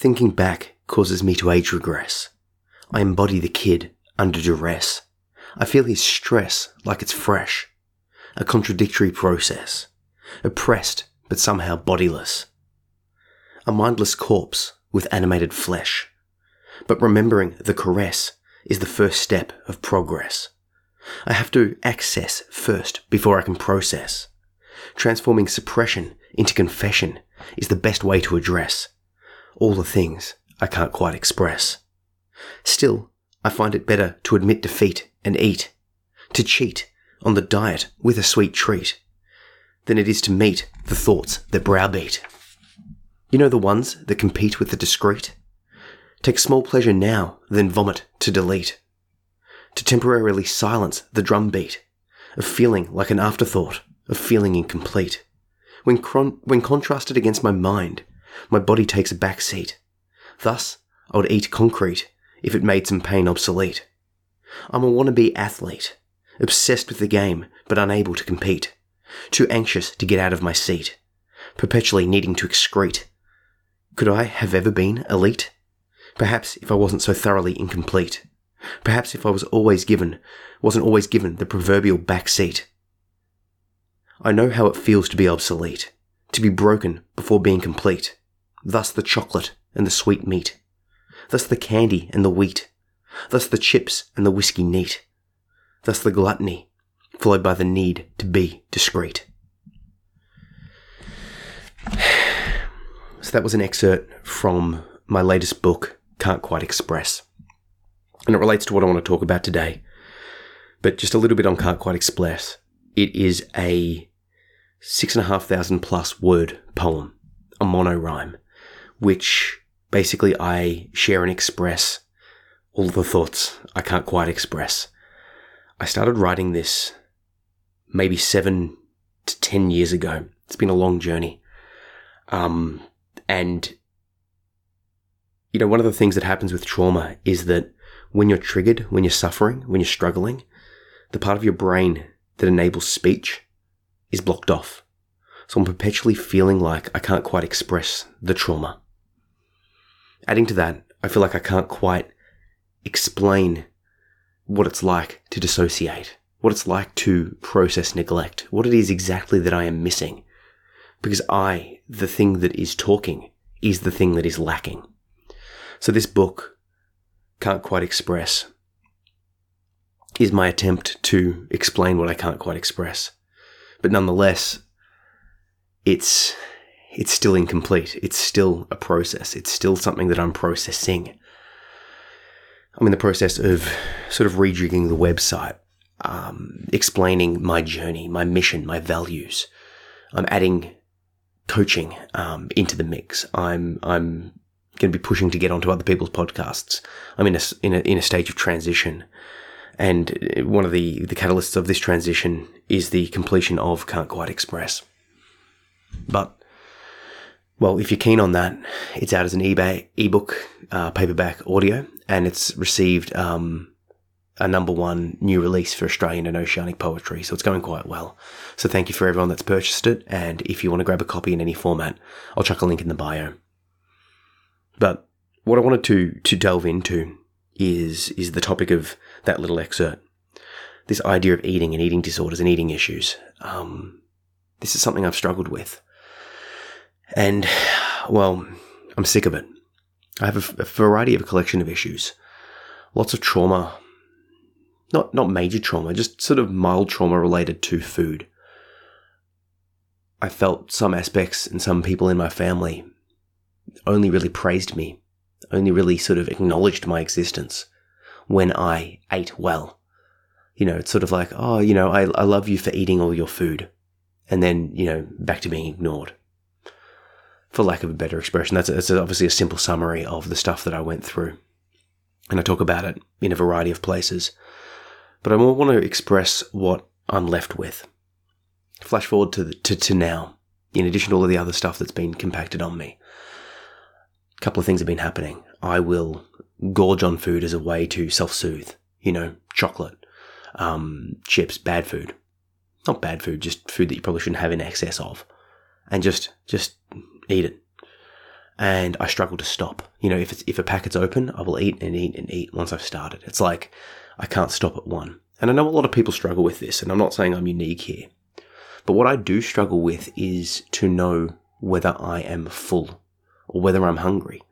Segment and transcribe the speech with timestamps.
[0.00, 2.30] Thinking back causes me to age regress.
[2.90, 5.02] I embody the kid under duress.
[5.58, 7.68] I feel his stress like it's fresh.
[8.34, 9.88] A contradictory process.
[10.42, 12.46] Oppressed, but somehow bodiless.
[13.66, 16.08] A mindless corpse with animated flesh.
[16.86, 18.32] But remembering the caress
[18.64, 20.48] is the first step of progress.
[21.26, 24.28] I have to access first before I can process.
[24.94, 27.18] Transforming suppression into confession
[27.58, 28.88] is the best way to address
[29.56, 31.78] all the things I can't quite express.
[32.64, 33.10] Still,
[33.44, 35.72] I find it better to admit defeat and eat,
[36.32, 36.90] to cheat
[37.22, 39.00] on the diet with a sweet treat,
[39.86, 42.22] than it is to meet the thoughts that browbeat.
[43.30, 45.36] You know the ones that compete with the discreet?
[46.22, 48.80] Take small pleasure now, then vomit to delete.
[49.76, 51.82] To temporarily silence the drumbeat
[52.36, 55.24] of feeling like an afterthought, of feeling incomplete.
[55.84, 58.02] When, cron- when contrasted against my mind,
[58.48, 59.78] my body takes a back seat.
[60.42, 60.78] Thus,
[61.10, 62.10] I would eat concrete
[62.42, 63.86] if it made some pain obsolete.
[64.70, 65.96] I'm a wannabe athlete,
[66.40, 68.74] obsessed with the game but unable to compete,
[69.30, 70.98] too anxious to get out of my seat,
[71.56, 73.04] perpetually needing to excrete.
[73.96, 75.52] Could I have ever been elite?
[76.16, 78.26] Perhaps if I wasn't so thoroughly incomplete.
[78.84, 80.18] Perhaps if I was always given,
[80.60, 82.68] wasn't always given the proverbial back seat.
[84.20, 85.92] I know how it feels to be obsolete,
[86.32, 88.18] to be broken before being complete.
[88.64, 90.60] Thus the chocolate and the sweet meat.
[91.30, 92.70] Thus the candy and the wheat.
[93.30, 95.06] Thus the chips and the whiskey neat.
[95.84, 96.68] Thus the gluttony,
[97.18, 99.26] followed by the need to be discreet.
[103.22, 107.22] So that was an excerpt from my latest book, Can't Quite Express.
[108.26, 109.82] And it relates to what I want to talk about today.
[110.82, 112.58] But just a little bit on Can't Quite Express.
[112.96, 114.08] It is a
[114.80, 117.14] six and a half thousand plus word poem,
[117.60, 118.36] a monorhyme,
[119.00, 119.58] which
[119.90, 122.00] basically I share and express
[122.72, 124.88] all the thoughts I can't quite express.
[125.80, 126.94] I started writing this
[127.92, 128.76] maybe seven
[129.26, 130.26] to ten years ago.
[130.46, 131.42] It's been a long journey.
[132.28, 132.80] Um,
[133.28, 133.74] and,
[135.52, 137.72] you know, one of the things that happens with trauma is that
[138.12, 140.44] when you're triggered, when you're suffering, when you're struggling,
[141.12, 142.04] the part of your brain
[142.36, 143.42] that enables speech
[144.12, 144.84] is blocked off.
[145.48, 148.80] So I'm perpetually feeling like I can't quite express the trauma.
[150.28, 152.10] Adding to that, I feel like I can't quite
[152.84, 153.64] explain
[154.46, 159.38] what it's like to dissociate, what it's like to process neglect, what it is exactly
[159.40, 160.24] that I am missing.
[161.02, 163.30] Because I, the thing that is talking,
[163.62, 164.82] is the thing that is lacking.
[165.78, 166.58] So this book
[167.40, 168.46] can't quite express
[170.18, 173.12] is my attempt to explain what I can't quite express.
[173.80, 174.60] But nonetheless,
[175.84, 176.34] it's
[176.92, 177.98] it's still incomplete.
[178.02, 179.36] It's still a process.
[179.36, 181.18] It's still something that I'm processing.
[182.76, 183.68] I'm in the process of
[184.08, 185.56] sort of rejigging the website,
[186.04, 189.46] um, explaining my journey, my mission, my values.
[190.12, 190.74] I'm adding
[191.46, 193.26] coaching um, into the mix.
[193.34, 194.32] I'm I'm
[194.78, 196.80] going to be pushing to get onto other people's podcasts.
[197.18, 199.04] I'm in a in a in a stage of transition,
[199.78, 204.30] and one of the the catalysts of this transition is the completion of Can't Quite
[204.30, 204.82] Express.
[206.08, 206.39] But
[207.60, 208.58] well, if you're keen on that,
[208.96, 213.72] it's out as an eBay ebook, uh, paperback audio, and it's received um,
[214.38, 218.16] a number one new release for Australian and Oceanic poetry, so it's going quite well.
[218.56, 221.04] So thank you for everyone that's purchased it, and if you want to grab a
[221.04, 221.98] copy in any format,
[222.34, 223.34] I'll chuck a link in the bio.
[224.78, 225.06] But
[225.44, 227.18] what I wanted to to delve into
[227.56, 230.02] is is the topic of that little excerpt.
[230.86, 233.16] This idea of eating and eating disorders and eating issues.
[233.42, 234.00] Um,
[234.60, 235.82] this is something I've struggled with.
[237.14, 237.48] And,
[238.08, 238.46] well,
[238.96, 239.46] I'm sick of it.
[240.20, 242.14] I have a, a variety of a collection of issues.
[242.94, 243.78] Lots of trauma.
[244.92, 248.26] Not, not major trauma, just sort of mild trauma related to food.
[250.20, 252.84] I felt some aspects and some people in my family
[253.86, 255.00] only really praised me,
[255.52, 257.66] only really sort of acknowledged my existence
[258.26, 259.78] when I ate well.
[260.56, 263.00] You know, it's sort of like, oh, you know, I, I love you for eating
[263.00, 263.70] all your food.
[264.28, 266.14] And then, you know, back to being ignored
[267.50, 268.54] for lack of a better expression.
[268.54, 271.36] That's, that's obviously a simple summary of the stuff that I went through.
[272.30, 274.32] And I talk about it in a variety of places.
[275.22, 277.86] But I want to express what I'm left with.
[278.80, 280.36] Flash forward to, the, to, to now,
[280.72, 282.98] in addition to all of the other stuff that's been compacted on me.
[284.38, 285.42] A couple of things have been happening.
[285.62, 286.24] I will
[286.72, 288.70] gorge on food as a way to self soothe.
[289.00, 290.06] You know, chocolate,
[290.54, 292.14] um, chips, bad food.
[292.86, 295.26] Not bad food, just food that you probably shouldn't have in excess of.
[295.90, 296.76] And just, just
[297.32, 297.62] eat it.
[298.58, 299.82] and I struggle to stop.
[300.00, 302.52] You know, if it's, if a packet's open, I will eat and eat and eat
[302.52, 303.22] once I've started.
[303.24, 303.72] It's like
[304.18, 305.20] I can't stop at one.
[305.40, 307.46] And I know a lot of people struggle with this, and I'm not saying I'm
[307.46, 308.08] unique here.
[308.84, 313.00] But what I do struggle with is to know whether I am full
[313.48, 314.42] or whether I'm hungry.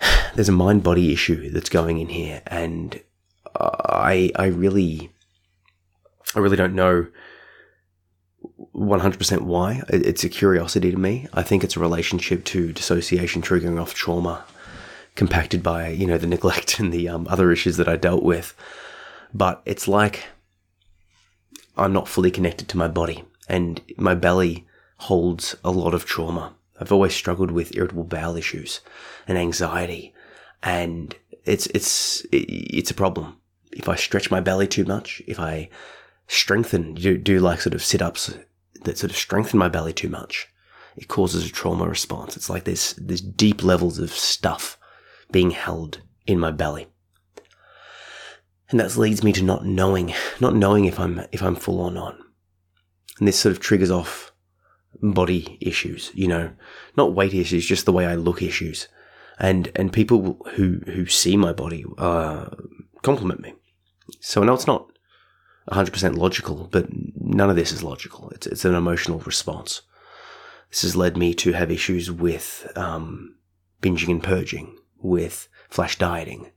[0.34, 3.02] There's a mind body issue that's going in here, and
[3.54, 5.10] I I really
[6.34, 7.08] I really don't know
[8.74, 9.82] 100% why.
[9.88, 11.26] It's a curiosity to me.
[11.34, 14.44] I think it's a relationship to dissociation triggering off trauma
[15.14, 18.54] compacted by, you know, the neglect and the um, other issues that I dealt with.
[19.34, 20.26] But it's like
[21.76, 24.66] I'm not fully connected to my body and my belly
[24.98, 26.54] holds a lot of trauma.
[26.80, 28.80] I've always struggled with irritable bowel issues
[29.26, 30.14] and anxiety
[30.62, 31.14] and
[31.44, 33.36] it's, it's, it's a problem.
[33.72, 35.68] If I stretch my belly too much, if I
[36.26, 38.34] strengthen, do, do like sort of sit ups
[38.84, 40.48] that sort of strengthen my belly too much,
[40.96, 42.36] it causes a trauma response.
[42.36, 44.78] It's like there's, there's deep levels of stuff
[45.30, 46.88] being held in my belly.
[48.70, 51.90] And that leads me to not knowing, not knowing if I'm, if I'm full or
[51.90, 52.18] not.
[53.18, 54.32] And this sort of triggers off
[55.00, 56.52] body issues, you know,
[56.96, 58.88] not weight issues, just the way I look issues.
[59.38, 62.46] And, and people who, who see my body, uh,
[63.02, 63.54] compliment me.
[64.20, 64.90] So know it's not
[65.70, 66.86] 100% logical, but
[67.16, 68.30] none of this is logical.
[68.30, 69.82] It's, it's an emotional response.
[70.70, 73.36] This has led me to have issues with um,
[73.82, 76.50] binging and purging, with flash dieting,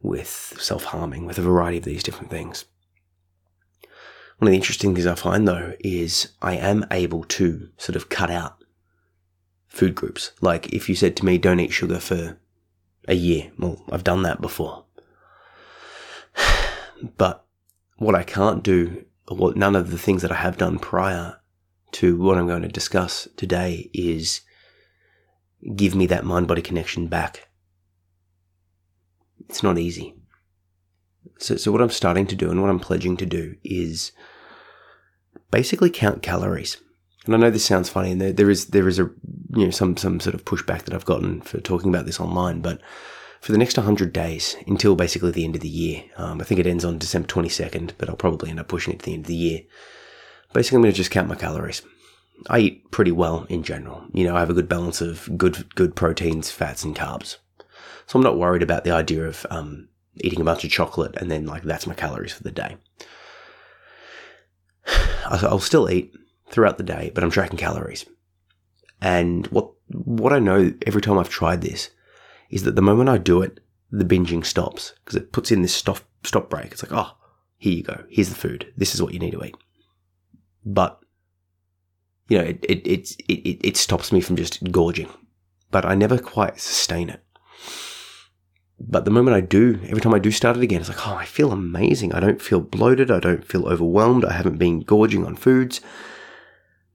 [0.00, 2.64] with self harming, with a variety of these different things.
[4.38, 8.10] One of the interesting things I find though is I am able to sort of
[8.10, 8.62] cut out
[9.66, 10.32] food groups.
[10.42, 12.38] Like if you said to me, don't eat sugar for
[13.08, 14.84] a year, well, I've done that before.
[17.18, 17.45] But
[17.96, 21.40] what I can't do, what none of the things that I have done prior
[21.92, 24.42] to what I'm going to discuss today is
[25.74, 27.48] give me that mind body connection back.
[29.48, 30.14] It's not easy.
[31.38, 34.12] So, so what I'm starting to do and what I'm pledging to do is
[35.50, 36.78] basically count calories.
[37.24, 39.10] And I know this sounds funny, and there, there is there is a
[39.54, 42.60] you know some some sort of pushback that I've gotten for talking about this online,
[42.60, 42.80] but
[43.46, 46.02] for the next 100 days until basically the end of the year.
[46.16, 48.98] Um, I think it ends on December 22nd, but I'll probably end up pushing it
[48.98, 49.60] to the end of the year.
[50.52, 51.82] Basically, I'm going to just count my calories.
[52.50, 54.04] I eat pretty well in general.
[54.12, 57.36] You know, I have a good balance of good good proteins, fats, and carbs.
[58.06, 61.30] So I'm not worried about the idea of um, eating a bunch of chocolate and
[61.30, 62.76] then like that's my calories for the day.
[65.26, 66.12] I'll still eat
[66.50, 68.06] throughout the day, but I'm tracking calories.
[69.00, 71.90] And what what I know every time I've tried this
[72.50, 73.60] is that the moment I do it,
[73.90, 76.72] the binging stops because it puts in this stop stop break.
[76.72, 77.16] It's like, oh,
[77.58, 78.04] here you go.
[78.08, 78.72] Here's the food.
[78.76, 79.56] This is what you need to eat.
[80.64, 81.00] But
[82.28, 85.08] you know, it it it it, it stops me from just gorging,
[85.70, 87.22] but I never quite sustain it.
[88.78, 91.14] But the moment I do, every time I do start it again, it's like, oh,
[91.14, 92.12] I feel amazing.
[92.12, 93.10] I don't feel bloated.
[93.10, 94.24] I don't feel overwhelmed.
[94.24, 95.80] I haven't been gorging on foods.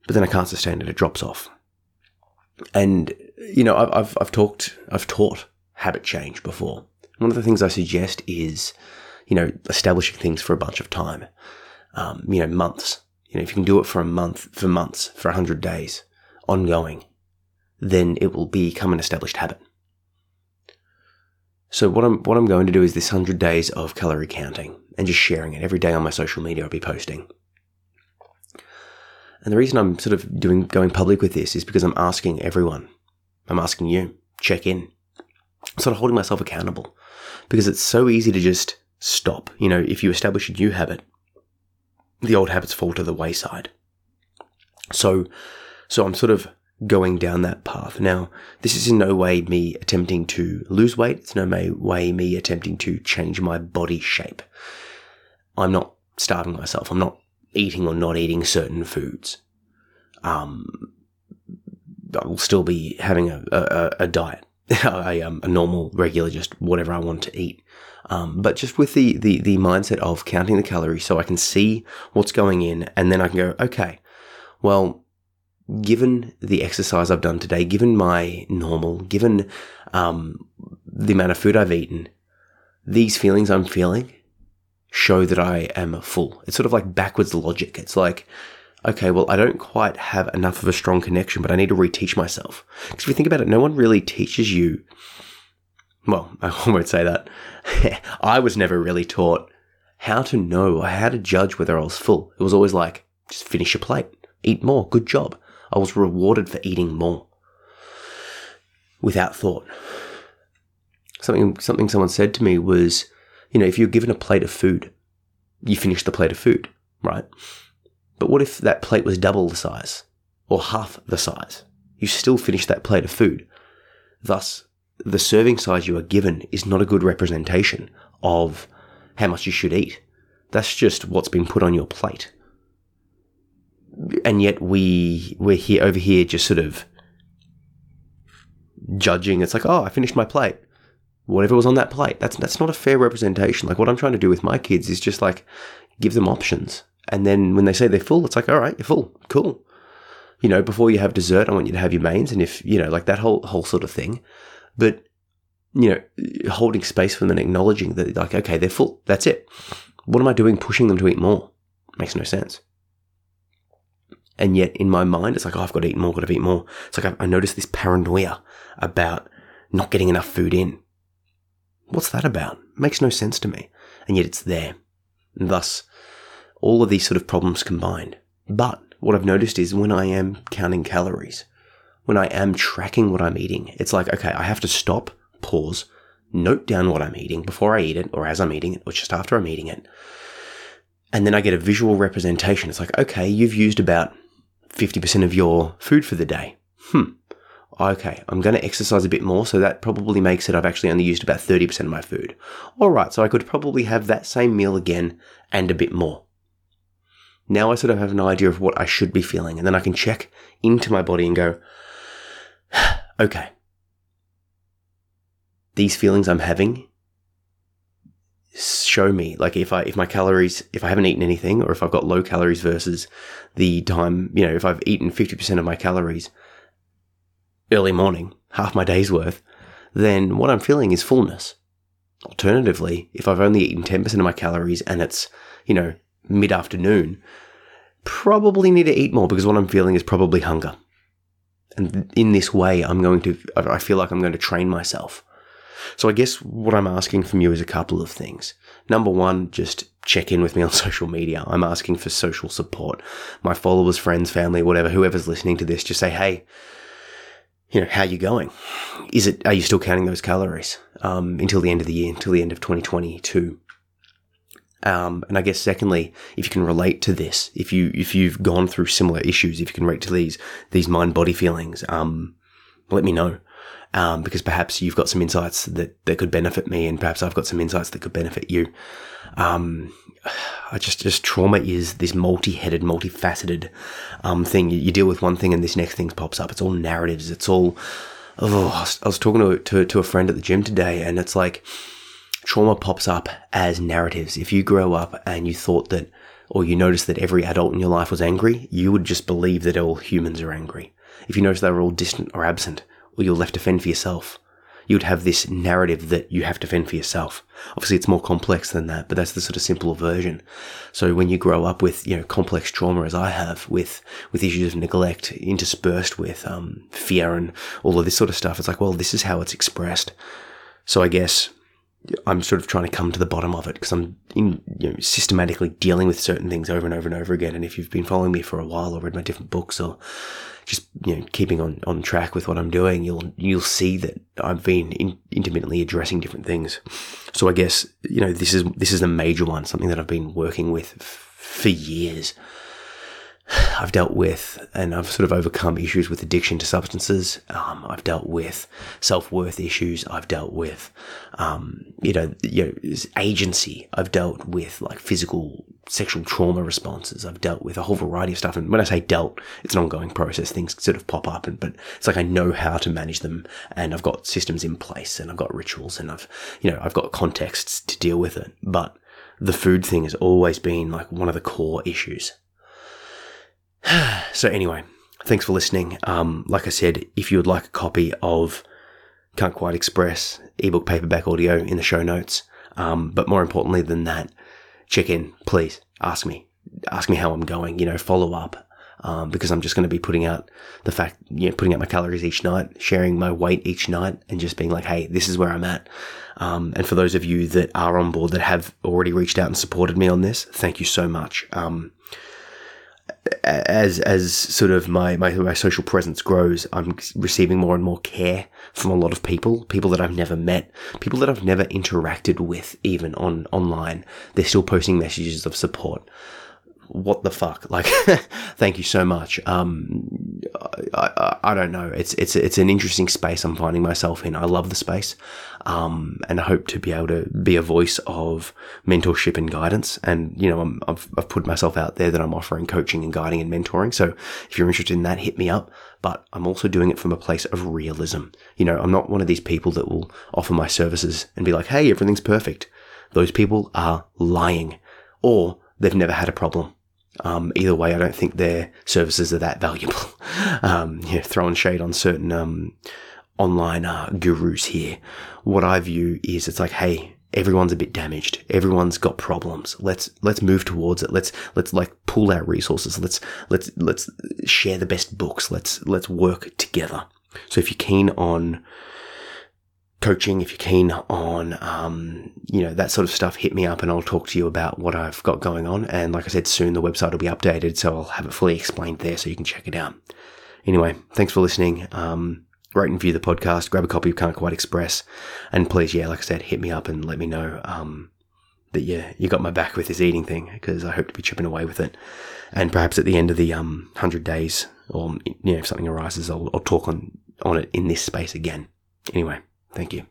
[0.06, 0.88] But then I can't sustain it.
[0.88, 1.50] It drops off.
[2.72, 3.12] And
[3.54, 6.86] you know, I've I've talked, I've taught habit change before.
[7.18, 8.72] One of the things I suggest is,
[9.26, 11.26] you know, establishing things for a bunch of time.
[11.94, 13.02] Um, you know, months.
[13.28, 15.60] You know, if you can do it for a month, for months, for a hundred
[15.60, 16.04] days,
[16.48, 17.04] ongoing,
[17.80, 19.60] then it will become an established habit.
[21.70, 24.78] So what I'm what I'm going to do is this hundred days of calorie counting
[24.98, 26.64] and just sharing it every day on my social media.
[26.64, 27.28] I'll be posting.
[29.44, 32.42] And the reason I'm sort of doing going public with this is because I'm asking
[32.42, 32.88] everyone.
[33.48, 34.88] I'm asking you, check in.
[35.78, 36.94] Sort of holding myself accountable
[37.48, 39.50] because it's so easy to just stop.
[39.58, 41.02] You know, if you establish a new habit,
[42.20, 43.70] the old habits fall to the wayside.
[44.92, 45.26] So,
[45.88, 46.48] so I'm sort of
[46.86, 48.00] going down that path.
[48.00, 48.30] Now,
[48.62, 51.18] this is in no way me attempting to lose weight.
[51.18, 51.46] It's no
[51.76, 54.42] way me attempting to change my body shape.
[55.56, 56.90] I'm not starving myself.
[56.90, 57.18] I'm not
[57.54, 59.38] eating or not eating certain foods.
[60.22, 60.92] Um,
[62.20, 64.44] I will still be having a, a, a diet,
[64.84, 67.62] a, um, a, normal, regular, just whatever I want to eat.
[68.10, 71.36] Um, but just with the, the, the mindset of counting the calories so I can
[71.36, 74.00] see what's going in and then I can go, okay,
[74.60, 75.04] well,
[75.80, 79.48] given the exercise I've done today, given my normal, given
[79.92, 80.46] um,
[80.84, 82.08] the amount of food I've eaten,
[82.84, 84.12] these feelings I'm feeling,
[84.90, 86.42] show that I am full.
[86.46, 87.78] It's sort of like backwards logic.
[87.78, 88.26] It's like,
[88.84, 91.74] okay, well, I don't quite have enough of a strong connection, but I need to
[91.74, 92.64] reteach myself.
[92.88, 94.82] Because if you think about it, no one really teaches you.
[96.06, 97.28] Well, I won't say that.
[98.20, 99.50] I was never really taught
[99.98, 102.32] how to know or how to judge whether I was full.
[102.38, 104.06] It was always like, just finish your plate,
[104.42, 105.38] eat more, good job.
[105.72, 107.28] I was rewarded for eating more.
[109.00, 109.66] without thought.
[111.20, 113.06] Something, something someone said to me was,
[113.50, 114.92] you know, if you're given a plate of food,
[115.64, 116.68] you finish the plate of food,
[117.02, 117.24] right?
[118.22, 120.04] But what if that plate was double the size
[120.48, 121.64] or half the size?
[121.98, 123.48] You still finish that plate of food.
[124.22, 124.62] Thus,
[125.04, 127.90] the serving size you are given is not a good representation
[128.22, 128.68] of
[129.16, 130.00] how much you should eat.
[130.52, 132.32] That's just what's been put on your plate.
[134.24, 136.84] And yet we we're here over here just sort of
[138.98, 139.40] judging.
[139.40, 140.58] It's like, oh, I finished my plate.
[141.26, 142.20] Whatever was on that plate.
[142.20, 143.68] That's that's not a fair representation.
[143.68, 145.44] Like what I'm trying to do with my kids is just like
[146.00, 146.84] give them options.
[147.08, 149.12] And then when they say they're full, it's like, all right, you're full.
[149.28, 149.64] Cool.
[150.40, 152.32] You know, before you have dessert, I want you to have your mains.
[152.32, 154.20] And if, you know, like that whole whole sort of thing.
[154.76, 155.04] But
[155.74, 159.00] you know, holding space for them and acknowledging that, like, okay, they're full.
[159.06, 159.48] That's it.
[160.04, 161.50] What am I doing pushing them to eat more?
[161.98, 162.60] Makes no sense.
[164.38, 166.32] And yet in my mind, it's like, oh, I've got to eat more, got to
[166.32, 166.66] eat more.
[166.88, 168.42] It's like I, I noticed this paranoia
[168.78, 169.28] about
[169.70, 170.78] not getting enough food in.
[171.86, 172.58] What's that about?
[172.76, 173.70] makes no sense to me.
[174.06, 174.74] And yet it's there.
[175.38, 175.84] And thus,
[176.62, 178.16] all of these sort of problems combined.
[178.48, 181.44] But what I've noticed is when I am counting calories,
[182.04, 185.10] when I am tracking what I'm eating, it's like, okay, I have to stop
[185.42, 185.84] pause,
[186.32, 188.92] note down what I'm eating before I eat it, or as I'm eating it, or
[188.92, 189.86] just after I'm eating it.
[191.12, 192.70] And then I get a visual representation.
[192.70, 194.14] It's like, okay, you've used about
[194.70, 196.56] 50% of your food for the day.
[196.78, 197.12] Hmm.
[197.80, 200.90] Okay, I'm going to exercise a bit more, so that probably makes it I've actually
[200.90, 202.36] only used about 30% of my food.
[202.78, 205.18] All right, so I could probably have that same meal again
[205.50, 206.22] and a bit more.
[207.48, 209.74] Now I sort of have an idea of what I should be feeling, and then
[209.74, 210.30] I can check
[210.62, 211.60] into my body and go,
[213.20, 213.50] okay,
[215.74, 216.88] these feelings I'm having
[218.54, 221.82] show me like if I if my calories if I haven't eaten anything or if
[221.82, 223.06] I've got low calories versus
[223.54, 226.30] the time you know if I've eaten 50% of my calories
[227.70, 229.42] early morning half my day's worth
[229.94, 231.54] then what I'm feeling is fullness.
[232.26, 235.28] Alternatively if I've only eaten 10% of my calories and it's
[235.64, 235.94] you know
[236.32, 237.22] mid afternoon
[238.04, 240.76] probably need to eat more because what I'm feeling is probably hunger
[241.76, 245.24] and in this way I'm going to I feel like I'm going to train myself
[245.96, 248.54] so I guess what I'm asking from you is a couple of things.
[248.88, 251.44] Number one, just check in with me on social media.
[251.46, 253.02] I'm asking for social support.
[253.42, 256.44] My followers, friends, family, whatever, whoever's listening to this, just say, hey,
[257.70, 258.50] you know, how you going?
[259.12, 262.12] Is it, are you still counting those calories, um, until the end of the year,
[262.12, 263.58] until the end of 2022?
[264.84, 268.42] Um, and I guess secondly, if you can relate to this, if you, if you've
[268.42, 270.38] gone through similar issues, if you can relate to these,
[270.70, 272.34] these mind body feelings, um,
[272.90, 273.38] let me know
[273.94, 277.34] um, because perhaps you've got some insights that, that could benefit me and perhaps I've
[277.34, 278.72] got some insights that could benefit you.
[279.36, 279.92] Um,
[280.70, 283.70] I just, just trauma is this multi-headed, multifaceted,
[284.24, 284.70] um, thing.
[284.70, 286.50] You, you, deal with one thing and this next thing pops up.
[286.50, 287.30] It's all narratives.
[287.30, 287.76] It's all,
[288.38, 291.02] oh, I was, I was talking to, to, to a friend at the gym today
[291.02, 291.64] and it's like
[292.44, 294.36] trauma pops up as narratives.
[294.36, 296.10] If you grow up and you thought that,
[296.50, 299.62] or you notice that every adult in your life was angry, you would just believe
[299.62, 300.92] that all humans are angry.
[301.28, 302.84] If you notice they were all distant or absent,
[303.16, 304.38] or you're left to fend for yourself.
[304.86, 307.44] You'd have this narrative that you have to fend for yourself.
[307.70, 310.42] Obviously, it's more complex than that, but that's the sort of simple version.
[310.90, 314.42] So when you grow up with, you know, complex trauma as I have, with, with
[314.42, 317.52] issues of neglect interspersed with, um, fear and
[317.84, 320.12] all of this sort of stuff, it's like, well, this is how it's expressed.
[320.84, 321.50] So I guess
[322.26, 324.90] I'm sort of trying to come to the bottom of it because I'm in, you
[324.90, 327.54] know, systematically dealing with certain things over and over and over again.
[327.54, 329.98] And if you've been following me for a while or read my different books or
[330.64, 334.20] just you know keeping on, on track with what I'm doing, you'll you'll see that
[334.42, 336.80] I've been in, intermittently addressing different things.
[337.34, 340.06] So I guess you know this is this is a major one, something that I've
[340.06, 342.34] been working with f- for years.
[343.78, 347.40] I've dealt with and I've sort of overcome issues with addiction to substances.
[347.50, 348.68] Um, I've dealt with
[349.00, 350.04] self worth issues.
[350.06, 350.92] I've dealt with,
[351.34, 353.88] um, you know, you know, agency.
[353.94, 357.26] I've dealt with like physical sexual trauma responses.
[357.26, 358.56] I've dealt with a whole variety of stuff.
[358.56, 360.52] And when I say dealt, it's an ongoing process.
[360.52, 363.46] Things sort of pop up and, but it's like I know how to manage them
[363.72, 366.28] and I've got systems in place and I've got rituals and I've,
[366.60, 368.52] you know, I've got contexts to deal with it.
[368.62, 368.96] But
[369.40, 372.32] the food thing has always been like one of the core issues.
[374.32, 374.84] so anyway,
[375.24, 375.98] thanks for listening.
[376.04, 378.62] Um, like I said, if you would like a copy of
[379.36, 382.44] Can't Quite Express ebook, paperback, audio in the show notes.
[382.76, 384.32] Um, but more importantly than that,
[384.86, 385.80] check in, please.
[386.00, 386.46] Ask me,
[386.90, 387.78] ask me how I'm going.
[387.78, 388.68] You know, follow up.
[389.04, 390.48] Um, because I'm just going to be putting out
[390.84, 394.22] the fact, you know, putting out my calories each night, sharing my weight each night,
[394.28, 395.88] and just being like, hey, this is where I'm at.
[396.36, 399.48] Um, and for those of you that are on board that have already reached out
[399.48, 401.48] and supported me on this, thank you so much.
[401.50, 401.90] Um,
[403.44, 407.98] as as sort of my, my my social presence grows, I'm receiving more and more
[408.00, 411.64] care from a lot of people, people that I've never met, people that I've never
[411.64, 414.04] interacted with, even on online.
[414.34, 416.08] They're still posting messages of support
[416.92, 417.70] what the fuck?
[417.70, 417.86] Like,
[418.56, 419.40] thank you so much.
[419.46, 420.31] Um,
[420.94, 421.88] I, I, don't know.
[421.88, 424.34] It's, it's, it's an interesting space I'm finding myself in.
[424.34, 425.16] I love the space.
[425.64, 428.52] Um, and I hope to be able to be a voice of
[428.86, 429.98] mentorship and guidance.
[430.02, 433.12] And, you know, i have I've put myself out there that I'm offering coaching and
[433.12, 433.94] guiding and mentoring.
[433.94, 434.14] So
[434.50, 435.70] if you're interested in that, hit me up.
[436.00, 438.24] But I'm also doing it from a place of realism.
[438.56, 441.52] You know, I'm not one of these people that will offer my services and be
[441.52, 442.68] like, Hey, everything's perfect.
[443.12, 444.78] Those people are lying
[445.22, 446.74] or they've never had a problem.
[447.20, 450.00] Um, either way, I don't think their services are that valuable.
[450.62, 452.74] um, know, throwing shade on certain um,
[453.38, 454.98] online uh, gurus here.
[455.44, 458.44] What I view is it's like, hey, everyone's a bit damaged.
[458.50, 459.76] Everyone's got problems.
[459.80, 461.12] Let's let's move towards it.
[461.12, 462.98] Let's let's like pull our resources.
[462.98, 464.08] Let's let's let's
[464.44, 465.50] share the best books.
[465.50, 467.04] Let's let's work together.
[467.48, 468.64] So if you're keen on
[470.02, 473.82] coaching, if you're keen on, um, you know, that sort of stuff, hit me up
[473.82, 475.86] and I'll talk to you about what I've got going on.
[475.86, 478.56] And like I said, soon the website will be updated, so I'll have it fully
[478.56, 479.94] explained there so you can check it out.
[480.66, 481.88] Anyway, thanks for listening.
[481.92, 482.44] Um,
[482.74, 485.02] rate and view the podcast, grab a copy of Can't Quite Express,
[485.50, 488.10] and please, yeah, like I said, hit me up and let me know, um,
[488.72, 491.22] that yeah, you got my back with this eating thing because I hope to be
[491.22, 491.96] chipping away with it.
[492.52, 495.88] And perhaps at the end of the um, 100 days, or you know, if something
[495.88, 498.68] arises, I'll, I'll talk on, on it in this space again.
[499.12, 499.40] Anyway,
[499.72, 500.06] Thank you.